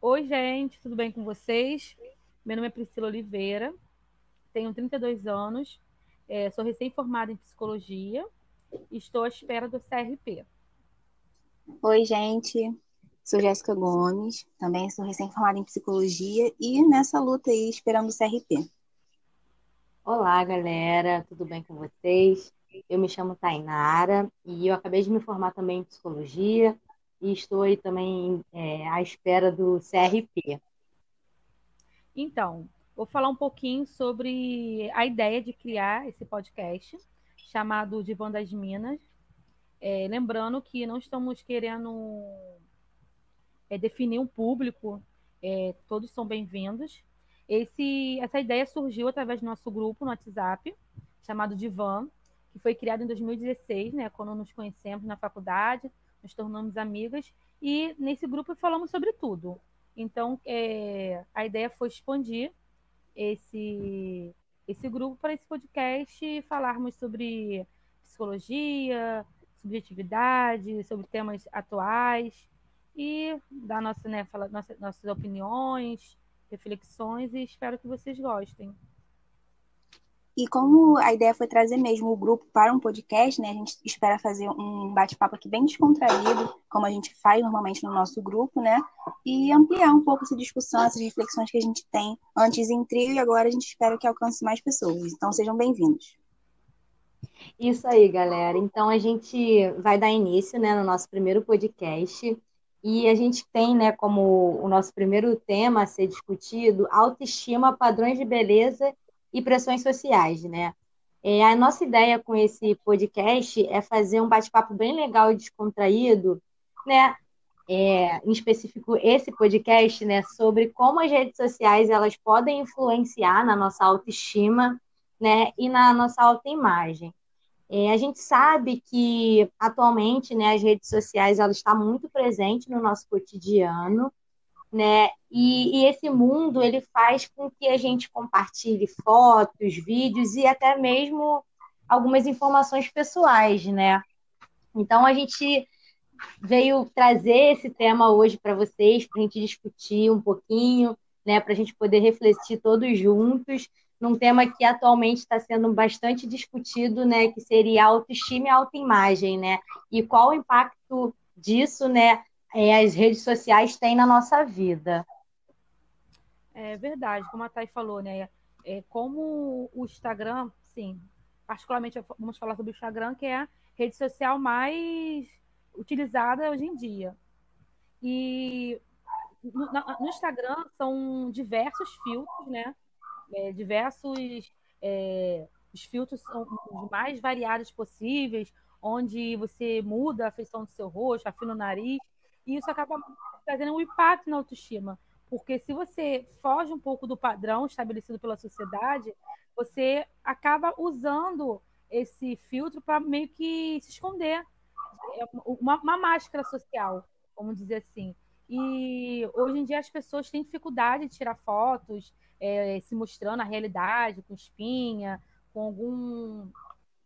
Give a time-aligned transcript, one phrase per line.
[0.00, 1.94] Oi, gente, tudo bem com vocês?
[2.42, 3.74] Meu nome é Priscila Oliveira,
[4.54, 5.78] tenho 32 anos,
[6.26, 8.26] é, sou recém-formada em psicologia
[8.90, 10.46] e estou à espera do CRP.
[11.82, 12.74] Oi, gente,
[13.22, 18.70] sou Jéssica Gomes, também sou recém-formada em psicologia e nessa luta aí esperando o CRP.
[20.06, 22.52] Olá, galera, tudo bem com vocês?
[22.90, 26.78] Eu me chamo Tainara e eu acabei de me formar também em psicologia
[27.22, 30.60] e estou aí também é, à espera do CRP.
[32.14, 36.98] Então, vou falar um pouquinho sobre a ideia de criar esse podcast
[37.38, 39.00] chamado Divã das Minas.
[39.80, 42.22] É, lembrando que não estamos querendo
[43.70, 45.02] é, definir um público,
[45.42, 47.02] é, todos são bem-vindos.
[47.48, 50.74] Esse, essa ideia surgiu através do nosso grupo no WhatsApp,
[51.26, 52.08] chamado Divan,
[52.52, 55.90] que foi criado em 2016, né, quando nos conhecemos na faculdade,
[56.22, 59.60] nos tornamos amigas, e nesse grupo falamos sobre tudo.
[59.96, 62.52] Então, é, a ideia foi expandir
[63.14, 64.34] esse,
[64.66, 67.66] esse grupo para esse podcast falarmos sobre
[68.04, 69.24] psicologia,
[69.60, 72.48] subjetividade, sobre temas atuais
[72.96, 76.16] e dar nossa, né, nossa, nossas opiniões,
[76.50, 78.74] reflexões e espero que vocês gostem.
[80.36, 83.50] E como a ideia foi trazer mesmo o grupo para um podcast, né?
[83.50, 87.92] A gente espera fazer um bate-papo aqui bem descontraído, como a gente faz normalmente no
[87.92, 88.82] nosso grupo, né?
[89.24, 93.12] E ampliar um pouco essa discussão, essas reflexões que a gente tem antes em trio
[93.12, 95.12] e agora a gente espera que alcance mais pessoas.
[95.12, 96.16] Então sejam bem-vindos.
[97.58, 98.58] Isso aí, galera.
[98.58, 102.36] Então a gente vai dar início, né, no nosso primeiro podcast.
[102.86, 108.18] E a gente tem, né, como o nosso primeiro tema a ser discutido, autoestima, padrões
[108.18, 108.94] de beleza
[109.32, 110.74] e pressões sociais, né?
[111.22, 116.42] É, a nossa ideia com esse podcast é fazer um bate-papo bem legal e descontraído,
[116.86, 117.16] né?
[117.66, 123.56] É, em específico esse podcast, né, sobre como as redes sociais elas podem influenciar na
[123.56, 124.78] nossa autoestima,
[125.18, 127.14] né, e na nossa autoimagem.
[127.68, 132.80] É, a gente sabe que atualmente, né, as redes sociais ela está muito presente no
[132.80, 134.12] nosso cotidiano,
[134.70, 135.08] né?
[135.30, 140.76] E, e, esse mundo ele faz com que a gente compartilhe fotos, vídeos e até
[140.76, 141.44] mesmo
[141.88, 144.02] algumas informações pessoais, né?
[144.74, 145.68] Então a gente
[146.40, 151.40] veio trazer esse tema hoje para vocês, para a gente discutir um pouquinho, né?
[151.40, 153.68] Para a gente poder refletir todos juntos
[154.00, 157.28] num tema que atualmente está sendo bastante discutido, né?
[157.28, 159.58] Que seria autoestima e autoimagem, né?
[159.90, 162.22] E qual o impacto disso, né?
[162.54, 165.04] é, as redes sociais têm na nossa vida.
[166.54, 168.28] É verdade, como a Thay falou, né?
[168.64, 171.02] É, como o Instagram, sim,
[171.46, 175.26] particularmente vamos falar sobre o Instagram, que é a rede social mais
[175.76, 177.16] utilizada hoje em dia.
[178.00, 178.80] E
[179.42, 179.66] no,
[180.00, 182.72] no Instagram são diversos filtros, né?
[183.34, 190.64] É, diversos é, os filtros são os mais variados possíveis, onde você muda a feição
[190.64, 191.98] do seu rosto, afina o nariz,
[192.46, 192.96] e isso acaba
[193.44, 194.98] trazendo um impacto na autoestima.
[195.28, 199.12] Porque se você foge um pouco do padrão estabelecido pela sociedade,
[199.56, 204.44] você acaba usando esse filtro para meio que se esconder.
[205.14, 208.14] É uma, uma, máscara social, vamos dizer assim.
[208.48, 213.44] E hoje em dia as pessoas têm dificuldade de tirar fotos, é, se mostrando a
[213.44, 215.22] realidade, com espinha,
[215.52, 216.48] com algum.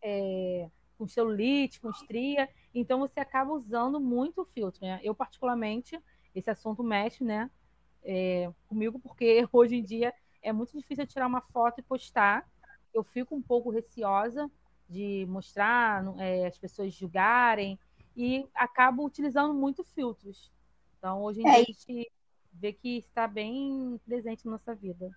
[0.03, 0.69] É,
[0.99, 2.49] com celulite, com estria.
[2.75, 5.01] Então você acaba usando muito o filtro, né?
[5.03, 5.99] Eu, particularmente,
[6.35, 7.49] esse assunto mexe, né?
[8.03, 10.13] É, comigo, porque hoje em dia
[10.43, 12.47] é muito difícil tirar uma foto e postar.
[12.93, 14.51] Eu fico um pouco receosa
[14.89, 17.79] de mostrar, é, as pessoas julgarem,
[18.17, 20.51] e acabo utilizando muito filtros.
[20.99, 21.53] Então, hoje em é.
[21.53, 22.13] dia, a gente
[22.53, 25.11] vê que está bem presente na nossa vida.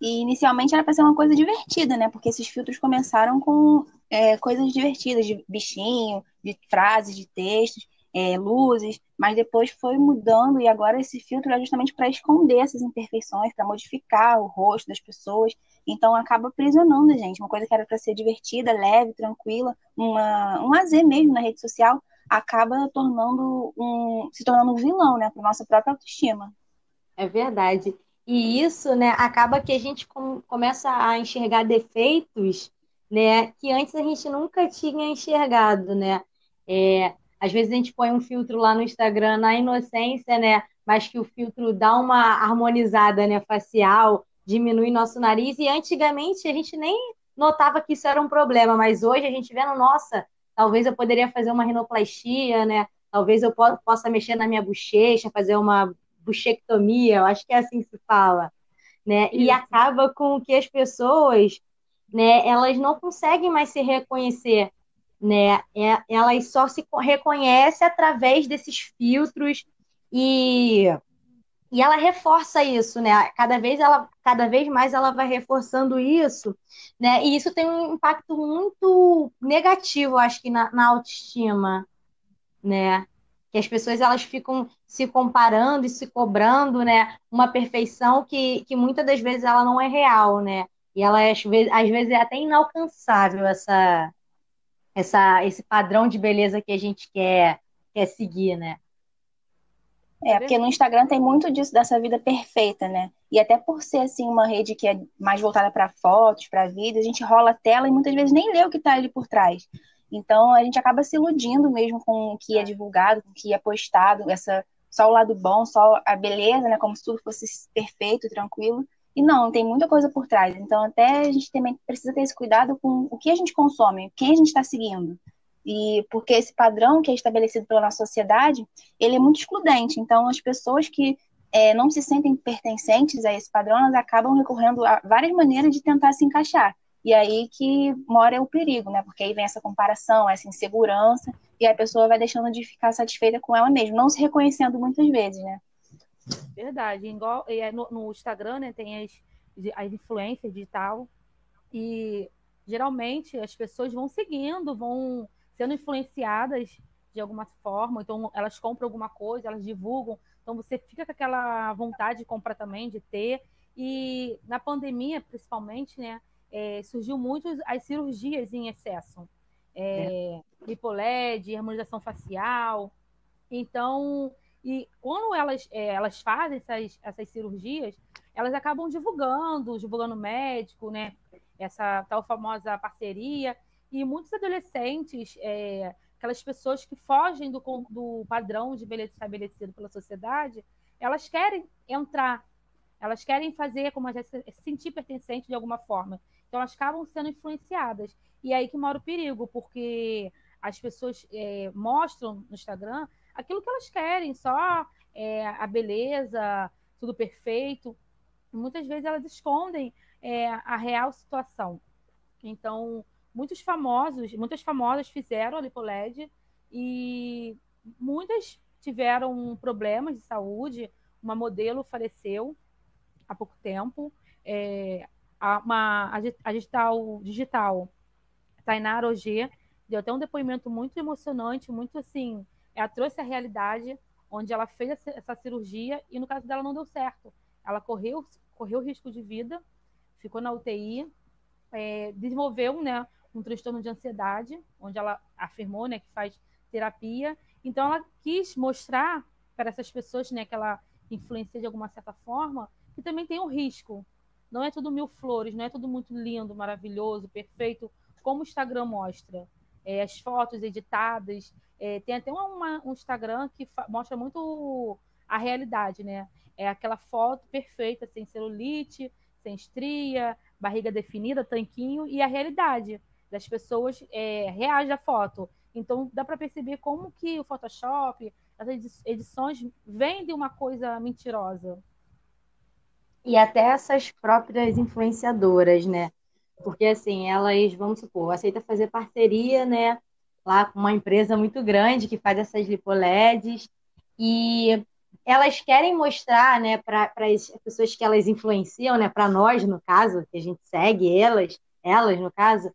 [0.00, 2.10] E inicialmente era para ser uma coisa divertida, né?
[2.10, 8.38] Porque esses filtros começaram com é, coisas divertidas, de bichinho, de frases, de textos, é,
[8.38, 13.52] luzes, mas depois foi mudando e agora esse filtro é justamente para esconder essas imperfeições,
[13.54, 15.52] para modificar o rosto das pessoas.
[15.86, 17.40] Então acaba aprisionando a gente.
[17.40, 21.60] Uma coisa que era para ser divertida, leve, tranquila, uma, um lazer mesmo na rede
[21.60, 26.52] social, acaba tornando um, se tornando um vilão, né, para nossa própria autoestima.
[27.16, 27.94] É verdade.
[28.26, 32.72] E isso, né, acaba que a gente com, começa a enxergar defeitos,
[33.10, 36.22] né, que antes a gente nunca tinha enxergado, né?
[36.66, 41.06] É, às vezes a gente põe um filtro lá no Instagram na inocência, né, mas
[41.08, 46.76] que o filtro dá uma harmonizada, né, facial, diminui nosso nariz e antigamente a gente
[46.76, 46.96] nem
[47.36, 51.30] notava que isso era um problema, mas hoje a gente vendo, nossa, talvez eu poderia
[51.30, 52.86] fazer uma rinoplastia, né?
[53.10, 57.58] Talvez eu po possa mexer na minha bochecha, fazer uma bochectomia, eu acho que é
[57.58, 58.52] assim que se fala,
[59.04, 59.28] né?
[59.32, 61.60] E acaba com que as pessoas,
[62.12, 64.70] né, elas não conseguem mais se reconhecer,
[65.20, 65.60] né?
[65.74, 69.64] É, elas só se reconhecem através desses filtros
[70.12, 70.86] e
[71.74, 73.30] e ela reforça isso, né?
[73.36, 76.56] Cada vez ela, cada vez mais ela vai reforçando isso,
[77.00, 77.24] né?
[77.24, 81.84] E isso tem um impacto muito negativo, acho que na, na autoestima,
[82.62, 83.04] né?
[83.50, 87.16] Que as pessoas elas ficam se comparando e se cobrando, né?
[87.28, 90.66] Uma perfeição que, que muitas das vezes ela não é real, né?
[90.94, 94.14] E ela às vezes, às vezes é até inalcançável essa,
[94.94, 97.60] essa esse padrão de beleza que a gente quer
[97.92, 98.76] quer seguir, né?
[100.24, 103.10] É, porque no Instagram tem muito disso, dessa vida perfeita, né?
[103.30, 106.98] E até por ser, assim, uma rede que é mais voltada para fotos, para vídeo,
[106.98, 109.26] a gente rola a tela e muitas vezes nem lê o que está ali por
[109.26, 109.68] trás.
[110.10, 113.52] Então, a gente acaba se iludindo mesmo com o que é divulgado, com o que
[113.52, 116.78] é postado, essa, só o lado bom, só a beleza, né?
[116.78, 117.44] Como se tudo fosse
[117.74, 118.86] perfeito, tranquilo.
[119.14, 120.56] E não, tem muita coisa por trás.
[120.56, 124.12] Então, até a gente também precisa ter esse cuidado com o que a gente consome,
[124.16, 125.18] quem a gente está seguindo.
[125.64, 128.66] E porque esse padrão que é estabelecido pela nossa sociedade,
[129.00, 129.98] ele é muito excludente.
[129.98, 131.16] Então, as pessoas que
[131.52, 135.82] é, não se sentem pertencentes a esse padrão, elas acabam recorrendo a várias maneiras de
[135.82, 136.76] tentar se encaixar.
[137.04, 139.02] E aí que mora o perigo, né?
[139.02, 143.38] Porque aí vem essa comparação, essa insegurança, e a pessoa vai deixando de ficar satisfeita
[143.40, 145.60] com ela mesma, não se reconhecendo muitas vezes, né?
[146.56, 147.06] Verdade.
[147.06, 149.12] Igual, é, no, no Instagram, né, tem as,
[149.76, 151.06] as influências digital,
[151.72, 152.30] e
[152.66, 156.78] geralmente as pessoas vão seguindo, vão sendo influenciadas
[157.12, 161.72] de alguma forma, então elas compram alguma coisa, elas divulgam, então você fica com aquela
[161.72, 163.40] vontade de comprar também, de ter.
[163.76, 166.20] E na pandemia, principalmente, né,
[166.52, 169.28] é, surgiu muito as cirurgias em excesso.
[169.74, 170.66] É, é.
[170.66, 172.92] Lipoled, harmonização facial.
[173.50, 174.32] Então,
[174.64, 177.96] e quando elas, é, elas fazem essas, essas cirurgias,
[178.34, 181.14] elas acabam divulgando, divulgando médico, né?
[181.58, 183.56] Essa tal famosa parceria.
[183.94, 189.88] E muitos adolescentes, é, aquelas pessoas que fogem do, do padrão de beleza estabelecido pela
[189.88, 190.64] sociedade,
[190.98, 192.44] elas querem entrar,
[193.00, 196.20] elas querem fazer, como a se sentir pertencente de alguma forma.
[196.48, 198.18] Então, elas acabam sendo influenciadas.
[198.42, 203.62] E é aí que mora o perigo, porque as pessoas é, mostram no Instagram aquilo
[203.62, 206.68] que elas querem, só é, a beleza,
[206.98, 207.96] tudo perfeito.
[208.52, 211.80] Muitas vezes elas escondem é, a real situação.
[212.42, 213.04] Então,
[213.34, 216.30] muitos famosos, muitas famosas fizeram a lipoled
[216.70, 217.56] e
[217.98, 220.90] muitas tiveram problemas de saúde.
[221.22, 222.56] Uma modelo faleceu
[223.28, 224.12] há pouco tempo.
[224.44, 225.08] É,
[225.40, 226.10] a, uma,
[226.44, 227.92] a digital, digital
[228.64, 229.50] Tainara Ogê
[229.88, 233.98] deu até um depoimento muito emocionante, muito assim, ela trouxe a realidade
[234.30, 237.32] onde ela fez essa cirurgia e no caso dela não deu certo.
[237.64, 239.62] Ela correu, correu risco de vida,
[240.18, 241.10] ficou na UTI,
[241.70, 246.38] é, desenvolveu né, um transtorno de ansiedade, onde ela afirmou né, que faz
[246.70, 247.36] terapia.
[247.64, 249.24] Então, ela quis mostrar
[249.56, 253.46] para essas pessoas né, que ela influencia de alguma certa forma, que também tem um
[253.46, 254.04] risco.
[254.50, 257.90] Não é tudo mil flores, não é tudo muito lindo, maravilhoso, perfeito,
[258.22, 259.48] como o Instagram mostra.
[259.84, 261.52] É, as fotos editadas.
[261.78, 266.28] É, tem até uma, um Instagram que mostra muito a realidade, né?
[266.56, 273.00] É aquela foto perfeita, sem celulite, sem estria, barriga definida, tanquinho, e a realidade
[273.34, 275.50] das pessoas é, reage à foto.
[275.74, 278.68] Então dá para perceber como que o Photoshop, as
[279.04, 281.82] edições vendem uma coisa mentirosa.
[283.24, 286.12] E até essas próprias influenciadoras, né?
[286.62, 289.98] Porque assim, elas, vamos supor, aceita fazer parceria, né?
[290.46, 293.68] Lá com uma empresa muito grande que faz essas lipoleds
[294.16, 294.80] e
[295.26, 300.24] elas querem mostrar, né, para as pessoas que elas influenciam, né, para nós no caso,
[300.30, 302.70] que a gente segue elas, elas no caso,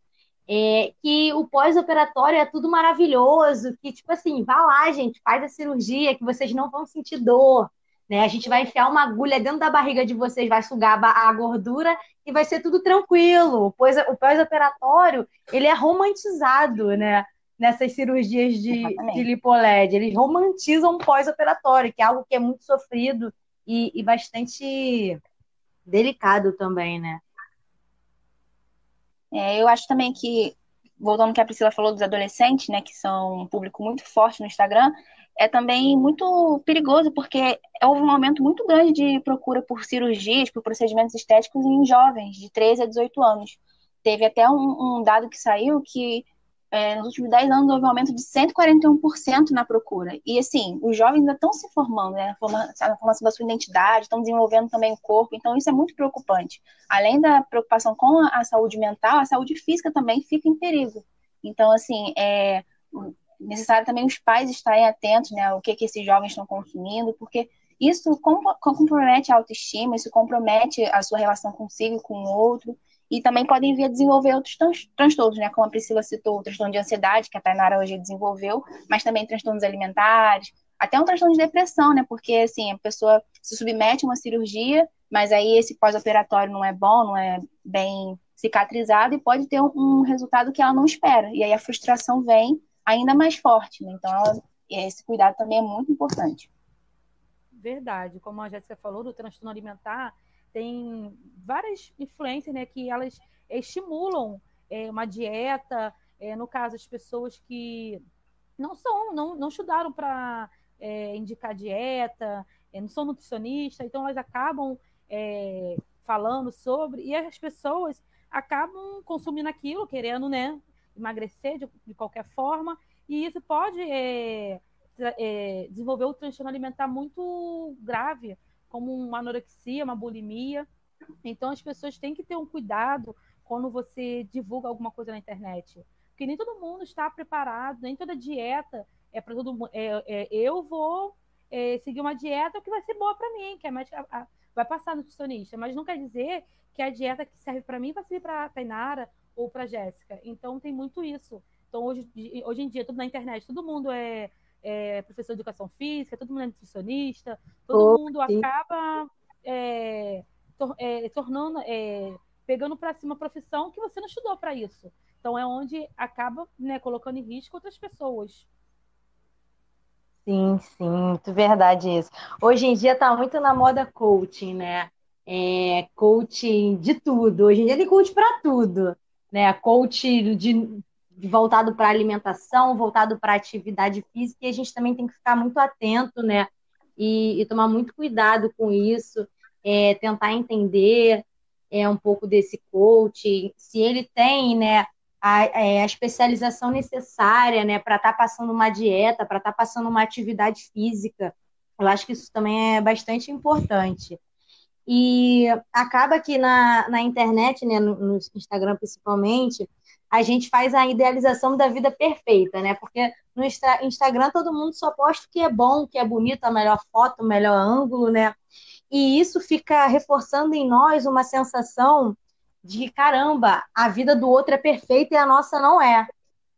[0.48, 5.48] é, que o pós-operatório é tudo maravilhoso, que, tipo assim, vá lá, gente, faz a
[5.48, 7.70] cirurgia, que vocês não vão sentir dor.
[8.08, 8.24] Né?
[8.24, 11.96] A gente vai enfiar uma agulha dentro da barriga de vocês, vai sugar a gordura
[12.26, 13.72] e vai ser tudo tranquilo.
[13.78, 17.24] Pois o pós-operatório, ele é romantizado, né?
[17.56, 18.82] Nessas cirurgias de,
[19.12, 19.94] de lipoled.
[19.94, 23.32] Eles romantizam o pós-operatório, que é algo que é muito sofrido
[23.66, 25.20] e, e bastante
[25.84, 27.20] delicado também, né?
[29.32, 30.54] É, eu acho também que,
[30.98, 34.40] voltando ao que a Priscila falou dos adolescentes, né, que são um público muito forte
[34.40, 34.92] no Instagram,
[35.38, 40.62] é também muito perigoso, porque houve um aumento muito grande de procura por cirurgias, por
[40.62, 43.58] procedimentos estéticos em jovens, de 13 a 18 anos.
[44.02, 46.24] teve até um, um dado que saiu que
[46.70, 50.18] é, nos últimos 10 anos houve um aumento de 141% na procura.
[50.24, 52.28] E assim, os jovens ainda estão se formando, né,
[52.80, 56.62] na formação da sua identidade, estão desenvolvendo também o corpo, então isso é muito preocupante.
[56.88, 61.04] Além da preocupação com a, saúde mental, a saúde física também fica em perigo.
[61.42, 62.64] Então, assim, é
[63.40, 67.48] necessário também os pais estarem atentos, né, ao que, que esses jovens estão consumindo, porque
[67.80, 68.16] isso
[68.60, 72.76] compromete a autoestima, isso compromete a sua relação consigo e com o outro,
[73.10, 74.56] e também podem vir a desenvolver outros
[74.96, 75.50] transtornos, né?
[75.50, 79.26] Como a Priscila citou, o transtorno de ansiedade, que a Tainara hoje desenvolveu, mas também
[79.26, 82.04] transtornos alimentares, até um transtorno de depressão, né?
[82.08, 86.72] Porque, assim, a pessoa se submete a uma cirurgia, mas aí esse pós-operatório não é
[86.72, 91.28] bom, não é bem cicatrizado e pode ter um, um, resultado que ela não espera.
[91.34, 93.92] E aí a frustração vem ainda mais forte, né?
[93.92, 96.50] Então, ela, esse cuidado também é muito importante.
[97.52, 98.18] Verdade.
[98.20, 100.14] Como a Jéssica falou, do transtorno alimentar,
[100.52, 107.38] tem várias influências né, que elas estimulam é, uma dieta, é, no caso, as pessoas
[107.40, 108.00] que
[108.56, 114.16] não são, não, não estudaram para é, indicar dieta, é, não são nutricionistas, então elas
[114.16, 114.78] acabam
[115.08, 120.60] é, falando sobre, e as pessoas acabam consumindo aquilo, querendo né,
[120.96, 122.78] emagrecer de, de qualquer forma,
[123.08, 124.60] e isso pode é,
[125.70, 128.38] desenvolver um transtorno alimentar muito grave,
[128.70, 130.66] como uma anorexia, uma bulimia.
[131.22, 135.84] Então as pessoas têm que ter um cuidado quando você divulga alguma coisa na internet.
[136.10, 139.70] Porque nem todo mundo está preparado, nem toda dieta é para todo mundo.
[139.72, 141.16] É, é, eu vou
[141.50, 144.64] é, seguir uma dieta que vai ser boa para mim, que a médica a, vai
[144.64, 148.22] passar nutricionista, mas não quer dizer que a dieta que serve para mim vai servir
[148.22, 150.20] para a Tainara ou para a Jéssica.
[150.22, 151.42] Então tem muito isso.
[151.68, 152.08] Então hoje,
[152.44, 154.30] hoje em dia, tudo na internet, todo mundo é
[154.62, 158.38] é professor de educação física, todo mundo é nutricionista, todo oh, mundo sim.
[158.38, 159.10] acaba
[159.44, 160.24] é,
[160.58, 162.14] tor é, tornando, é,
[162.46, 164.92] pegando para si uma profissão que você não estudou para isso.
[165.18, 168.46] Então é onde acaba né, colocando em risco outras pessoas.
[170.24, 172.10] Sim, sim, muito verdade isso.
[172.40, 174.90] Hoje em dia está muito na moda coaching, né?
[175.26, 177.46] É, coaching de tudo.
[177.46, 178.96] Hoje em dia tem coach para tudo,
[179.32, 179.52] né?
[179.54, 180.82] Coach de
[181.28, 185.58] voltado para alimentação, voltado para atividade física, e a gente também tem que ficar muito
[185.58, 186.46] atento, né?
[186.96, 189.26] E, e tomar muito cuidado com isso,
[189.64, 191.24] é, tentar entender
[191.70, 194.86] é, um pouco desse coach, se ele tem, né,
[195.20, 199.56] a, é, a especialização necessária, né, para estar tá passando uma dieta, para estar tá
[199.56, 201.34] passando uma atividade física.
[201.78, 204.18] Eu acho que isso também é bastante importante.
[204.86, 209.68] E acaba que na, na internet, né, no, no Instagram principalmente,
[210.10, 212.74] a gente faz a idealização da vida perfeita, né?
[212.74, 216.44] Porque no Instagram todo mundo só posta o que é bom, o que é bonito,
[216.44, 218.34] a melhor foto, o melhor ângulo, né?
[218.90, 222.16] E isso fica reforçando em nós uma sensação
[222.62, 226.06] de caramba, a vida do outro é perfeita e a nossa não é.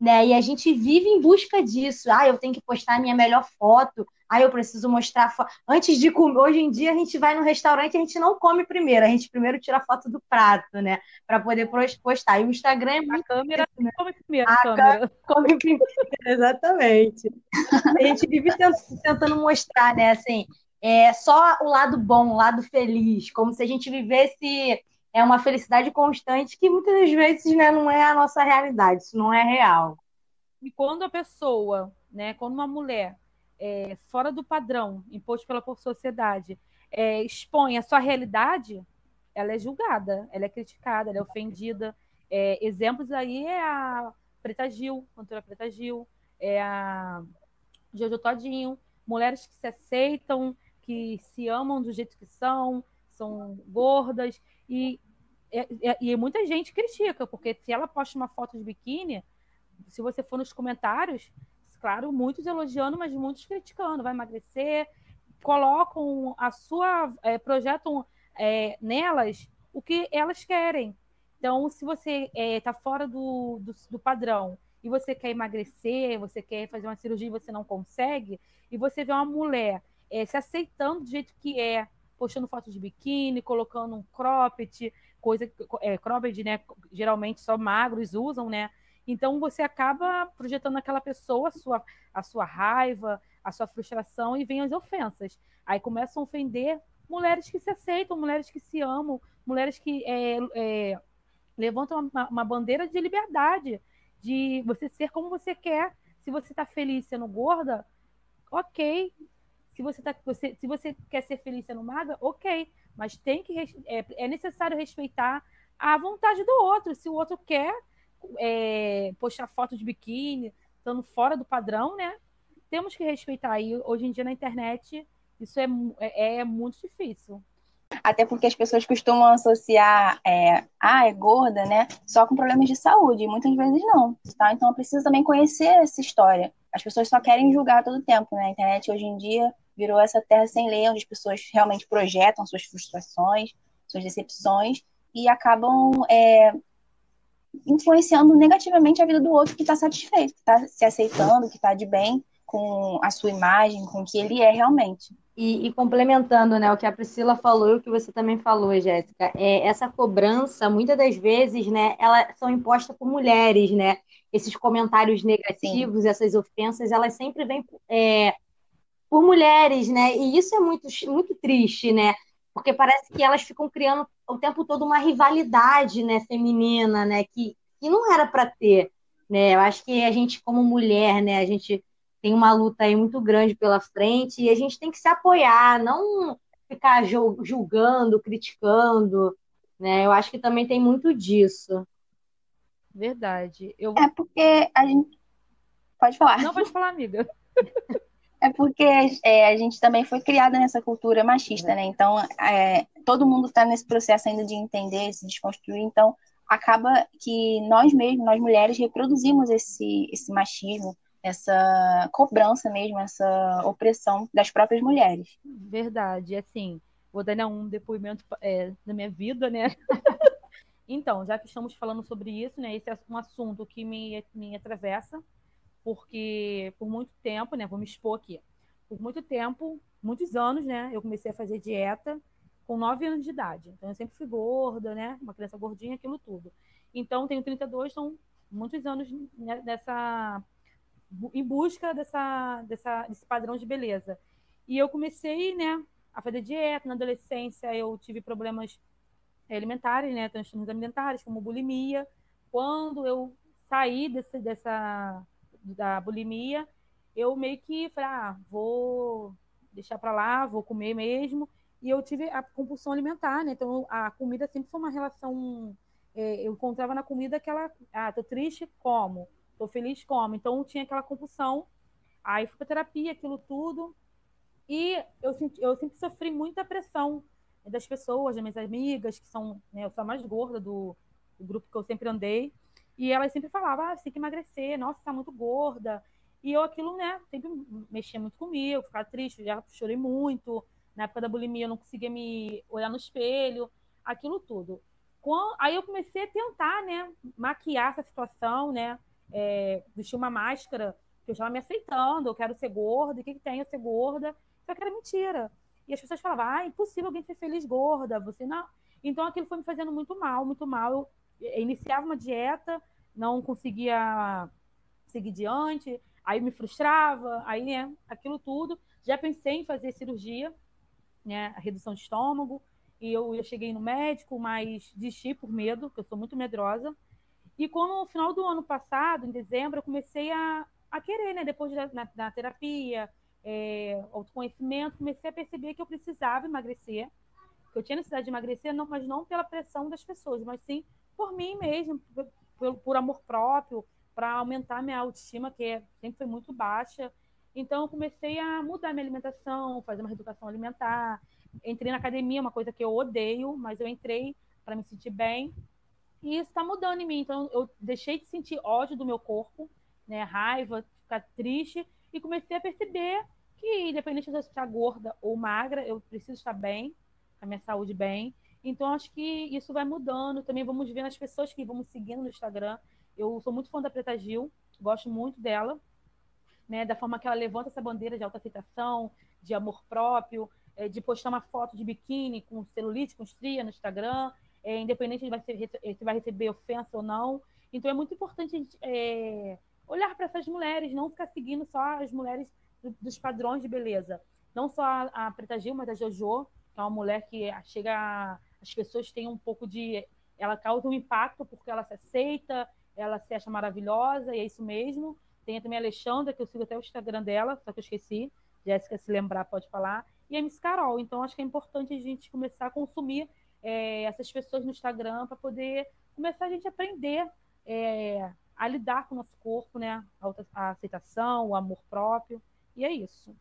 [0.01, 0.29] Né?
[0.29, 2.11] E a gente vive em busca disso.
[2.11, 5.29] Ah, eu tenho que postar a minha melhor foto, ah, eu preciso mostrar.
[5.29, 5.45] Fo...
[5.69, 8.39] Antes de comer, hoje em dia a gente vai no restaurante e a gente não
[8.39, 11.01] come primeiro, a gente primeiro tira a foto do prato, né?
[11.27, 11.69] Para poder
[12.03, 12.41] postar.
[12.41, 13.31] E o Instagram é muito.
[13.31, 13.91] A câmera né?
[13.95, 14.51] come primeiro.
[14.51, 15.85] A, câmera come primeiro,
[16.25, 17.31] exatamente.
[17.99, 18.49] A gente vive
[19.03, 20.13] tentando mostrar, né?
[20.13, 20.47] Assim,
[20.81, 25.41] é só o lado bom, o lado feliz, como se a gente vivesse é uma
[25.41, 29.43] felicidade constante que muitas das vezes né, não é a nossa realidade, isso não é
[29.43, 29.99] real.
[30.63, 33.19] E quando a pessoa, né, quando uma mulher
[33.65, 36.59] é, fora do padrão imposto pela sociedade
[36.91, 38.85] é, expõe a sua realidade,
[39.33, 41.97] ela é julgada, ela é criticada, ela é ofendida.
[42.29, 46.09] É, exemplos aí é a Preta Gil, cantora Preta Gil,
[46.41, 47.23] é a
[47.95, 48.77] Jojo Todinho,
[49.07, 54.99] mulheres que se aceitam, que se amam do jeito que são, são gordas, e,
[55.53, 59.23] e, e muita gente critica, porque se ela posta uma foto de biquíni,
[59.87, 61.31] se você for nos comentários,
[61.83, 64.89] claro, muitos elogiando, mas muitos criticando, vai emagrecer,
[65.43, 68.07] colocam a sua, é, projetam
[68.39, 70.97] é, nelas o que elas querem.
[71.41, 76.41] Então, se você está é, fora do, do, do, padrão e você quer emagrecer, você
[76.41, 80.37] quer fazer uma cirurgia e você não consegue, e você vê uma mulher é, se
[80.37, 86.45] aceitando do jeito que é, postando fotos de biquíni, colocando um cropped, coisa, é, cropped,
[86.45, 86.61] né?
[86.93, 88.71] Geralmente só magros usam, né?
[89.13, 94.45] Então você acaba projetando naquela pessoa a sua, a sua raiva, a sua frustração e
[94.45, 95.39] vem as ofensas.
[95.67, 100.39] Aí começam a ofender mulheres que se aceitam, mulheres que se amam, mulheres que é,
[100.55, 101.01] é,
[101.59, 103.83] levantam uma, uma, bandeira de liberdade,
[104.23, 105.95] de você ser como você quer.
[106.21, 107.85] Se você está feliz sendo gorda,
[108.51, 109.13] ok.
[109.75, 112.73] Se você, tá, você, se você quer ser feliz sendo magra, ok.
[112.97, 115.45] Mas tem que é, é necessário respeitar
[115.79, 116.95] à vontade do outro.
[116.95, 117.75] Se o outro quer
[118.39, 122.15] é, postar foto de biquíni, estando fora do padrão, né?
[122.71, 123.61] Temos que respeitar.
[123.61, 125.07] E hoje em dia na internet
[125.41, 125.67] isso é,
[125.99, 127.43] é, é muito difícil.
[128.03, 131.87] Até porque as pessoas costumam associar, é, ah, é gorda, né?
[132.07, 133.27] Só com problemas de saúde.
[133.27, 134.53] Muitas vezes não, tá?
[134.53, 136.53] Então precisa também conhecer essa história.
[136.73, 138.47] As pessoas só querem julgar todo tempo, né?
[138.47, 142.47] A internet hoje em dia virou essa terra sem lei, onde as pessoas realmente projetam
[142.47, 143.53] suas frustrações,
[143.87, 144.83] suas decepções
[145.15, 146.53] e acabam é,
[147.67, 151.75] influenciando negativamente a vida do outro que está satisfeito, que está se aceitando, que está
[151.75, 155.15] de bem com a sua imagem, com o que ele é realmente.
[155.35, 158.79] E, e, complementando né, o que a Priscila falou e o que você também falou,
[158.79, 163.97] Jéssica, é, essa cobrança, muitas das vezes, né, elas são impostas por mulheres, né?
[164.31, 166.09] Esses comentários negativos, Sim.
[166.09, 168.35] essas ofensas, elas sempre vêm é,
[169.09, 170.15] por mulheres, né?
[170.15, 172.15] E isso é muito, muito triste, né?
[172.55, 177.57] Porque parece que elas ficam criando o tempo todo uma rivalidade, né, feminina, né, que,
[177.81, 178.93] que não era para ter,
[179.29, 179.55] né?
[179.55, 181.83] Eu acho que a gente como mulher, né, a gente
[182.21, 185.83] tem uma luta aí muito grande pela frente e a gente tem que se apoiar,
[185.83, 189.37] não ficar julgando, criticando,
[189.79, 190.07] né?
[190.07, 191.87] Eu acho que também tem muito disso.
[192.95, 193.75] Verdade.
[193.79, 193.95] Eu...
[193.97, 195.19] É porque a gente.
[195.99, 196.43] Pode falar.
[196.43, 197.29] Não, pode falar, amiga.
[198.43, 198.83] É porque
[199.25, 201.85] é, a gente também foi criada nessa cultura machista, né?
[201.85, 205.81] Então, é, todo mundo está nesse processo ainda de entender, se desconstruir.
[205.81, 206.17] Então,
[206.49, 214.29] acaba que nós mesmos, nós mulheres, reproduzimos esse, esse machismo, essa cobrança mesmo, essa opressão
[214.35, 215.39] das próprias mulheres.
[215.45, 216.81] Verdade, assim,
[217.13, 219.77] vou dar um depoimento é, da minha vida, né?
[220.89, 222.75] então, já que estamos falando sobre isso, né?
[222.75, 225.23] Esse é um assunto que me, me atravessa,
[225.85, 227.67] porque por muito tempo, né?
[227.67, 228.41] Vou me expor aqui.
[228.89, 230.91] Por muito tempo, muitos anos, né?
[230.93, 232.21] Eu comecei a fazer dieta
[232.67, 233.69] com 9 anos de idade.
[233.71, 235.19] Então, eu sempre fui gorda, né?
[235.21, 236.53] Uma criança gordinha, aquilo tudo.
[236.95, 238.17] Então, tenho 32, são
[238.51, 239.11] muitos anos
[239.65, 240.43] nessa
[241.35, 244.19] em busca dessa, dessa, desse padrão de beleza.
[244.67, 245.83] E eu comecei, né,
[246.15, 246.89] a fazer dieta.
[246.89, 248.81] Na adolescência, eu tive problemas
[249.51, 252.07] alimentares, né, transtornos alimentares, como bulimia.
[252.51, 253.37] Quando eu
[253.69, 255.27] saí desse, dessa
[255.65, 256.69] da bulimia,
[257.15, 259.35] eu meio que falei, ah, vou
[259.73, 261.49] deixar para lá, vou comer mesmo.
[261.81, 263.53] E eu tive a compulsão alimentar, né?
[263.53, 265.77] Então a comida sempre foi uma relação.
[266.15, 269.29] É, eu encontrava na comida aquela, ah, tô triste, como
[269.63, 270.35] Tô feliz como.
[270.35, 271.67] Então tinha aquela compulsão.
[272.25, 273.95] Aí fui pra terapia, aquilo tudo.
[274.69, 277.23] E eu, eu sempre sofri muita pressão
[277.65, 280.97] das pessoas, das minhas amigas, que são, né, eu sou a mais gorda do,
[281.39, 282.53] do grupo que eu sempre andei.
[282.97, 286.03] E elas sempre falavam, ah, você tem que emagrecer, nossa, tá muito gorda.
[286.43, 287.51] E eu aquilo, né, sempre
[287.91, 290.65] mexia muito comigo, ficava triste, já chorei muito.
[290.95, 293.71] Na época da bulimia eu não conseguia me olhar no espelho,
[294.05, 294.81] aquilo tudo.
[295.59, 298.99] Aí eu comecei a tentar, né, maquiar essa situação, né,
[299.33, 303.35] é, vestir uma máscara, que eu estava me aceitando, eu quero ser gorda, o que,
[303.35, 304.37] que tem eu ser gorda?
[304.67, 305.51] Só que era mentira.
[305.87, 308.67] E as pessoas falavam, ah, é impossível alguém ser feliz gorda, você não.
[309.03, 310.93] Então aquilo foi me fazendo muito mal, muito mal.
[310.93, 311.09] Eu
[311.57, 312.81] iniciava uma dieta,
[313.15, 314.49] não conseguia
[315.07, 318.79] seguir diante, aí me frustrava, aí, né, aquilo tudo.
[319.03, 320.53] Já pensei em fazer cirurgia,
[321.25, 322.63] né, redução de estômago,
[323.01, 326.95] e eu, eu cheguei no médico, mas desisti por medo, porque eu sou muito medrosa.
[327.59, 331.45] E quando no final do ano passado, em dezembro, eu comecei a, a querer, né?
[331.45, 333.11] Depois da, na, na terapia,
[333.45, 337.09] é, autoconhecimento, comecei a perceber que eu precisava emagrecer,
[337.73, 340.85] que eu tinha necessidade de emagrecer, não, mas não pela pressão das pessoas, mas sim
[341.17, 342.01] por mim mesmo,
[342.59, 347.13] por, por amor próprio, para aumentar minha autoestima, que é, sempre foi muito baixa.
[347.55, 351.21] Então, eu comecei a mudar minha alimentação, fazer uma reeducação alimentar.
[351.65, 355.53] Entrei na academia, uma coisa que eu odeio, mas eu entrei para me sentir bem.
[356.23, 357.21] E isso está mudando em mim.
[357.21, 359.69] Então, eu deixei de sentir ódio do meu corpo,
[360.07, 363.25] né, raiva, ficar triste, e comecei a perceber
[363.57, 366.95] que, independente de eu estar gorda ou magra, eu preciso estar bem,
[367.41, 368.35] a minha saúde bem.
[368.65, 369.23] Então, acho que
[369.57, 370.43] isso vai mudando.
[370.43, 372.79] Também vamos ver as pessoas que vamos seguindo no Instagram.
[373.17, 375.79] Eu sou muito fã da Preta Gil, gosto muito dela,
[376.69, 379.11] né, da forma que ela levanta essa bandeira de autoaceitação,
[379.43, 383.71] de amor próprio, eh, de postar uma foto de biquíni com celulite, com estria no
[383.71, 384.33] Instagram,
[384.65, 387.43] é, independente de se vai receber ofensa ou não.
[387.73, 392.47] Então é muito importante é, olhar para essas mulheres, não ficar seguindo só as mulheres
[392.83, 394.21] do, dos padrões de beleza.
[394.55, 398.39] Não só a, Preta Gil, mas a Jojo, que é uma mulher que chega.
[398.63, 400.07] As pessoas têm um pouco de.
[400.39, 404.63] Ela causa um impacto porque ela se aceita, ela se acha maravilhosa, e é isso
[404.63, 405.19] mesmo.
[405.45, 408.33] Tem também a Alexandra, que eu sigo até o Instagram dela, só que eu esqueci.
[408.65, 410.07] Jéssica, se lembrar, pode falar.
[410.31, 410.99] E a Miss Carol.
[411.01, 413.29] Então, acho que é importante a gente começar a consumir
[413.63, 417.29] é, essas pessoas no Instagram para poder começar a gente aprender
[417.67, 420.05] é, a lidar com o nosso corpo, né?
[420.21, 422.41] A, a aceitação, o amor próprio.
[422.77, 423.35] E é isso.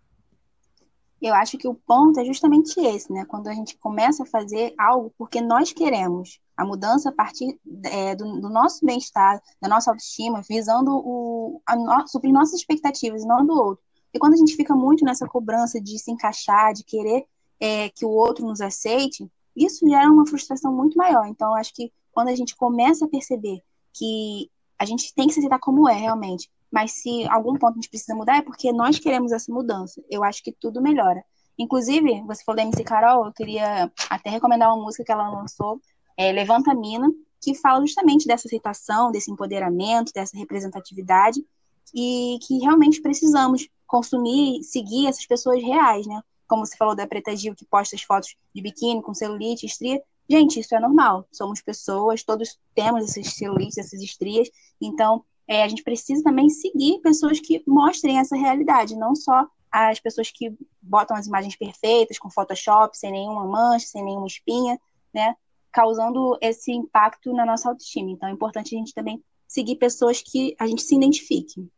[1.22, 3.26] Eu acho que o ponto é justamente esse, né?
[3.26, 8.16] Quando a gente começa a fazer algo porque nós queremos a mudança a partir é,
[8.16, 13.46] do, do, nosso bem-estar, da nossa autoestima, visando o, a no, suprir nossas expectativas não
[13.46, 13.84] do outro.
[14.14, 17.26] E quando a gente fica muito nessa cobrança de se encaixar, de querer
[17.60, 21.28] é, que o outro nos aceite, isso gera uma frustração muito maior.
[21.28, 23.62] Então, acho que quando a gente começa a perceber
[23.94, 24.50] que
[24.82, 27.90] a gente tem que se aceitar como é realmente, mas se algum ponto a gente
[27.90, 30.02] precisa mudar é porque nós queremos essa mudança.
[30.10, 31.24] Eu acho que tudo melhora.
[31.56, 35.80] Inclusive, você falou da MC Carol, eu queria até recomendar uma música que ela lançou,
[36.18, 37.08] é Levanta Mina,
[37.40, 41.46] que fala justamente dessa aceitação, desse empoderamento, dessa representatividade,
[41.94, 46.24] e que realmente precisamos consumir, seguir essas pessoas reais, né?
[46.48, 50.02] Como você falou da Preta Gil, que posta as fotos de biquíni com celulite, estria.
[50.32, 51.28] Gente, isso é normal.
[51.30, 54.50] Somos pessoas, todos temos esses celulites, essas estrias.
[54.82, 60.00] Então, é, a gente precisa também seguir pessoas que mostrem essa realidade, não só as
[60.00, 64.80] pessoas que botam as imagens perfeitas, com Photoshop, sem nenhuma mancha, sem nenhuma espinha,
[65.14, 65.36] né?
[65.70, 68.10] Causando esse impacto na nossa autoestima.
[68.12, 71.70] Então, é importante a gente também seguir pessoas que a gente se identifique.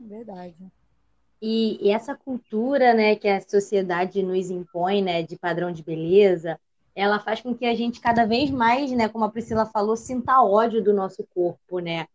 [0.00, 0.56] Verdade.
[1.40, 6.58] E, e, essa cultura, né, que a sociedade nos impõe, né, de padrão de beleza,
[6.94, 10.42] ela faz com que a gente cada vez mais, né, como a Priscila falou, sinta
[10.42, 12.06] ódio do nosso corpo, né?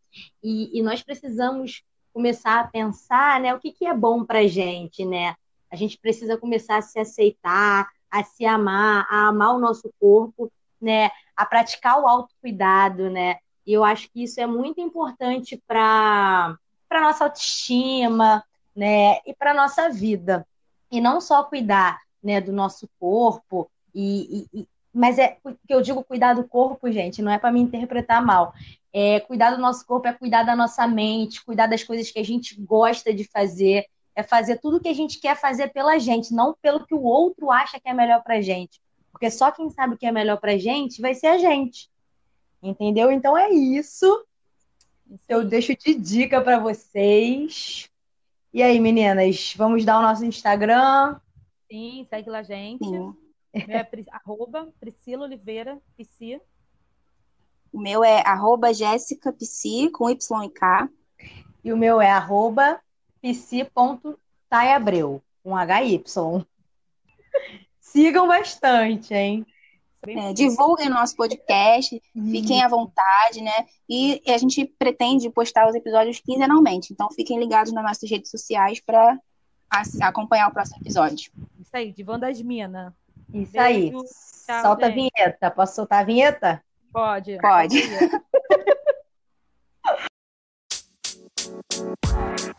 [0.42, 5.06] E, e nós precisamos começar a pensar, né, o que, que é bom para gente,
[5.06, 5.36] né?
[5.70, 10.52] A gente precisa começar a se aceitar, a se amar, a amar o nosso corpo,
[10.82, 11.12] né?
[11.36, 13.38] A praticar o autocuidado, né?
[13.66, 18.44] E eu acho que isso é muito importante para para nossa autoestima,
[18.76, 19.20] né?
[19.26, 20.48] E para nossa vida.
[20.92, 26.04] E não só cuidar, né, do nosso corpo e, e, mas é que eu digo
[26.04, 28.54] cuidar do corpo, gente, não é para me interpretar mal.
[28.92, 32.26] É, cuidar do nosso corpo é cuidar da nossa mente, cuidar das coisas que a
[32.26, 36.56] gente gosta de fazer, é fazer tudo que a gente quer fazer pela gente, não
[36.62, 38.82] pelo que o outro acha que é melhor pra gente.
[39.12, 41.90] Porque só quem sabe o que é melhor pra gente vai ser a gente.
[42.62, 43.12] Entendeu?
[43.12, 44.26] Então é isso.
[45.28, 47.90] Eu deixo de dica para vocês.
[48.54, 51.20] E aí, meninas, vamos dar o nosso Instagram?
[51.72, 52.84] Sim, segue lá, gente.
[52.84, 53.16] Sim.
[53.54, 56.42] É, arroba Priscila Oliveira, Psi.
[57.72, 60.90] O meu é arroba Jéssica Psi, com Y e K.
[61.64, 62.82] E o meu é arroba
[63.22, 66.04] psi.taiabreu, com HY.
[67.80, 69.46] Sigam bastante, hein?
[70.08, 72.32] É, divulguem nosso podcast, uhum.
[72.32, 73.66] fiquem à vontade, né?
[73.90, 76.94] E a gente pretende postar os episódios quinzenalmente.
[76.94, 79.20] Então fiquem ligados nas nossas redes sociais para
[80.02, 81.30] acompanhar o próximo episódio.
[81.60, 82.94] Isso aí, Divã das Minas.
[83.34, 83.92] Isso Beijo, aí.
[83.92, 85.10] Tchau, Solta gente.
[85.10, 85.52] a vinheta.
[85.52, 86.64] Posso soltar a vinheta?
[86.92, 87.38] Pode.
[87.40, 87.82] Pode.
[87.82, 88.20] Pode.